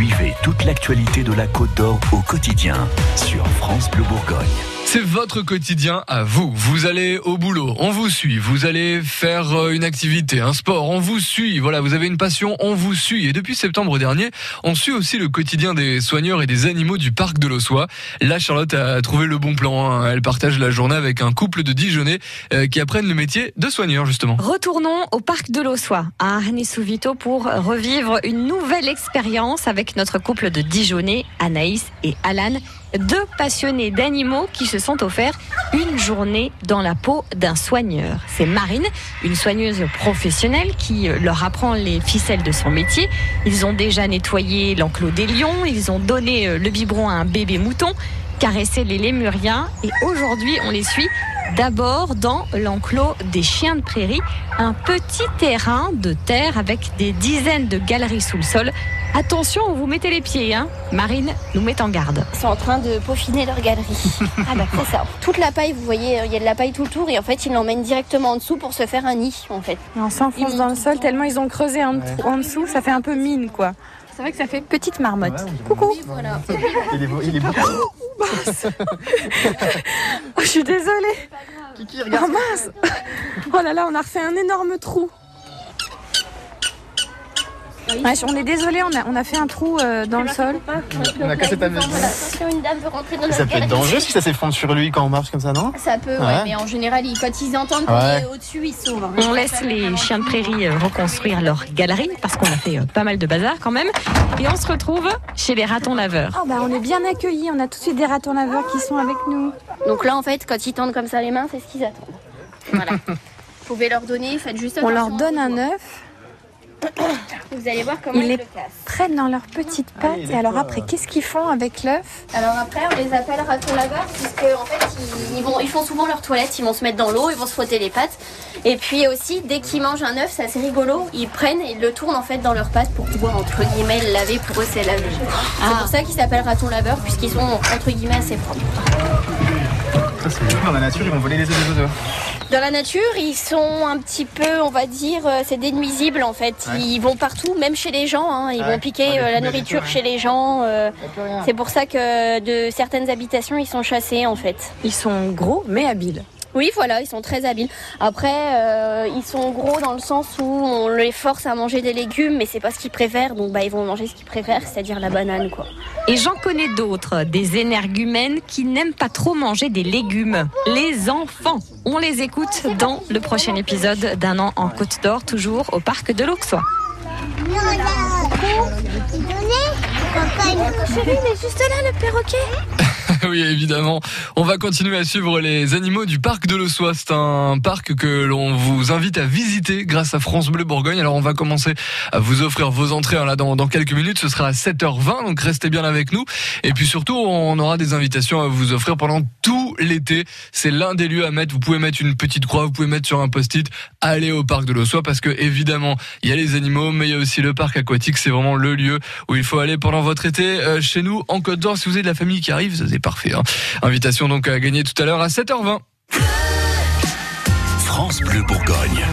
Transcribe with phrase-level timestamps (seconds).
[0.00, 4.79] Suivez toute l'actualité de la Côte d'Or au quotidien sur France Bleu Bourgogne.
[4.92, 6.50] C'est votre quotidien à vous.
[6.52, 8.38] Vous allez au boulot, on vous suit.
[8.38, 11.60] Vous allez faire euh, une activité, un sport, on vous suit.
[11.60, 13.28] Voilà, vous avez une passion, on vous suit.
[13.28, 14.30] Et depuis septembre dernier,
[14.64, 17.86] on suit aussi le quotidien des soigneurs et des animaux du parc de l'Ossois.
[18.20, 19.92] Là, Charlotte a trouvé le bon plan.
[19.92, 20.10] hein.
[20.10, 22.18] Elle partage la journée avec un couple de Dijonais
[22.52, 24.38] euh, qui apprennent le métier de soigneur, justement.
[24.40, 30.50] Retournons au parc de l'Ossois à Arnis-sous-Vito pour revivre une nouvelle expérience avec notre couple
[30.50, 32.58] de Dijonais, Anaïs et Alan,
[32.98, 35.38] deux passionnés d'animaux qui se sont offerts
[35.72, 38.18] une journée dans la peau d'un soigneur.
[38.26, 38.86] C'est Marine,
[39.24, 43.08] une soigneuse professionnelle qui leur apprend les ficelles de son métier.
[43.46, 47.24] Ils ont déjà nettoyé l'enclos des lions, ils ont donné euh, le biberon à un
[47.24, 47.92] bébé mouton,
[48.38, 51.08] caressé les lémuriens et aujourd'hui on les suit
[51.56, 54.20] D'abord dans l'enclos des chiens de prairie,
[54.58, 58.72] un petit terrain de terre avec des dizaines de galeries sous le sol.
[59.14, 62.24] Attention où vous mettez les pieds, hein Marine nous met en garde.
[62.32, 64.18] Ils sont en train de peaufiner leur galerie.
[64.38, 65.04] ah bah c'est ça.
[65.20, 67.18] Toute la paille, vous voyez, il y a de la paille tout le tour et
[67.18, 69.78] en fait ils l'emmènent directement en dessous pour se faire un nid en fait.
[69.96, 72.92] Et on s'enfonce dans le sol tellement ils ont creusé en, en dessous, ça fait
[72.92, 73.72] un peu mine quoi.
[74.14, 75.44] C'est vrai que ça fait petite marmotte.
[75.66, 75.92] Coucou.
[76.06, 76.40] Voilà.
[76.94, 77.48] Il est, beau- il est beau.
[80.36, 81.28] Oh, je suis désolée.
[81.74, 82.30] Kiki, Oh regarde.
[82.30, 82.70] mince.
[83.52, 85.08] Oh là là, on a refait un énorme trou.
[88.04, 90.56] Ouais, on est désolé, on a, on a fait un trou euh, dans le sol.
[91.20, 91.88] On a cassé ta maison.
[91.88, 94.90] Attention, une dame veut rentrer dans Ça peut être dangereux si ça s'effondre sur lui
[94.90, 96.44] quand on marche comme ça, non Ça peut, ouais, Ouais.
[96.44, 98.22] mais en général, ils- quand ils entendent qu'on Ouais.
[98.22, 99.02] est au-dessus, ils sauvent.
[99.04, 99.12] hein.
[99.28, 102.82] On laisse les chiens de prairie euh, reconstruire leur galerie parce qu'on a fait euh,
[102.84, 103.88] pas mal de bazar quand même.
[104.40, 106.40] Et on se retrouve chez les ratons laveurs.
[106.42, 108.78] Oh bah on est bien accueillis, on a tout de suite des ratons laveurs qui
[108.78, 109.52] sont avec nous.
[109.86, 112.14] Donc là, en fait, quand ils tendent comme ça les mains, c'est ce qu'ils attendent.
[112.72, 112.92] Voilà.
[113.06, 116.02] Vous pouvez leur donner, faites juste On leur donne un œuf,
[117.52, 118.70] Vous allez voir comment Ils ils, les- le cassent.
[118.84, 122.02] prennent dans leurs petites pattes et alors après qu'est-ce qu'ils font avec l'œuf?
[122.34, 124.86] Alors après, on les appelle ratons laveurs puisque en fait,
[125.32, 127.36] ils, ils vont, ils font souvent leur toilette, ils vont se mettre dans l'eau, ils
[127.36, 128.16] vont se frotter les pattes.
[128.64, 131.80] Et puis aussi, dès qu'ils mangent un œuf, c'est assez rigolo, ils prennent et ils
[131.80, 134.38] le tournent en fait dans leurs pattes pour pouvoir entre guillemets le laver.
[134.46, 135.02] Pour eux, c'est laver.
[135.10, 138.60] C'est pour ça qu'ils s'appellent ratons laveurs puisqu'ils sont entre guillemets assez propres.
[140.20, 141.92] Ça, c'est fou, dans la nature, ils vont voler les œufs des oiseaux.
[142.50, 146.22] Dans la nature, ils sont un petit peu, on va dire, euh, c'est des nuisibles
[146.22, 146.54] en fait.
[146.72, 146.80] Ouais.
[146.80, 148.28] Ils vont partout, même chez les gens.
[148.30, 148.52] hein.
[148.52, 148.72] Ils Ouais.
[148.72, 150.62] vont piquer Ouais, euh, la nourriture chez les gens.
[150.62, 150.90] euh,
[151.46, 154.56] c'est pour ça que de certaines habitations, ils sont chassés en fait.
[154.84, 156.22] Ils sont gros mais habiles.
[156.54, 157.68] Oui, voilà, ils sont très habiles.
[158.00, 161.92] Après, euh, ils sont gros dans le sens où on les force à manger des
[161.92, 164.62] légumes, mais c'est pas ce qu'ils préfèrent, donc bah ils vont manger ce qu'ils préfèrent,
[164.66, 165.66] c'est-à-dire la banane, quoi.
[166.08, 170.48] Et j'en connais d'autres, des énergumènes qui n'aiment pas trop manger des légumes.
[170.66, 171.58] Les enfants.
[171.84, 176.12] On les écoute dans le prochain épisode d'un an en Côte d'Or, toujours au parc
[176.12, 176.62] de l'Auxois.
[180.94, 182.36] Chérie, il est juste là, le perroquet.
[183.28, 184.00] oui, évidemment.
[184.36, 186.92] On va continuer à suivre les animaux du parc de l'Ossois.
[186.94, 191.00] C'est un parc que l'on vous invite à visiter grâce à France Bleu Bourgogne.
[191.00, 191.74] Alors, on va commencer
[192.12, 194.18] à vous offrir vos entrées hein, là dans, quelques minutes.
[194.18, 196.24] Ce sera à 7h20, donc restez bien avec nous.
[196.62, 200.24] Et puis surtout, on aura des invitations à vous offrir pendant tout l'été.
[200.52, 201.52] C'est l'un des lieux à mettre.
[201.52, 203.68] Vous pouvez mettre une petite croix, vous pouvez mettre sur un post-it.
[204.00, 207.10] Allez au parc de l'Ossois parce que évidemment, il y a les animaux, mais il
[207.10, 208.16] y a aussi le parc aquatique.
[208.16, 208.98] C'est vraiment le lieu
[209.28, 211.76] où il faut aller pendant votre été euh, chez nous en Côte d'Or.
[211.76, 213.32] Si vous avez de la famille qui arrive, ça, c'est parfait.
[213.34, 213.42] hein.
[213.82, 215.78] Invitation donc à gagner tout à l'heure à 7h20.
[217.84, 219.04] France Bleu Bourgogne.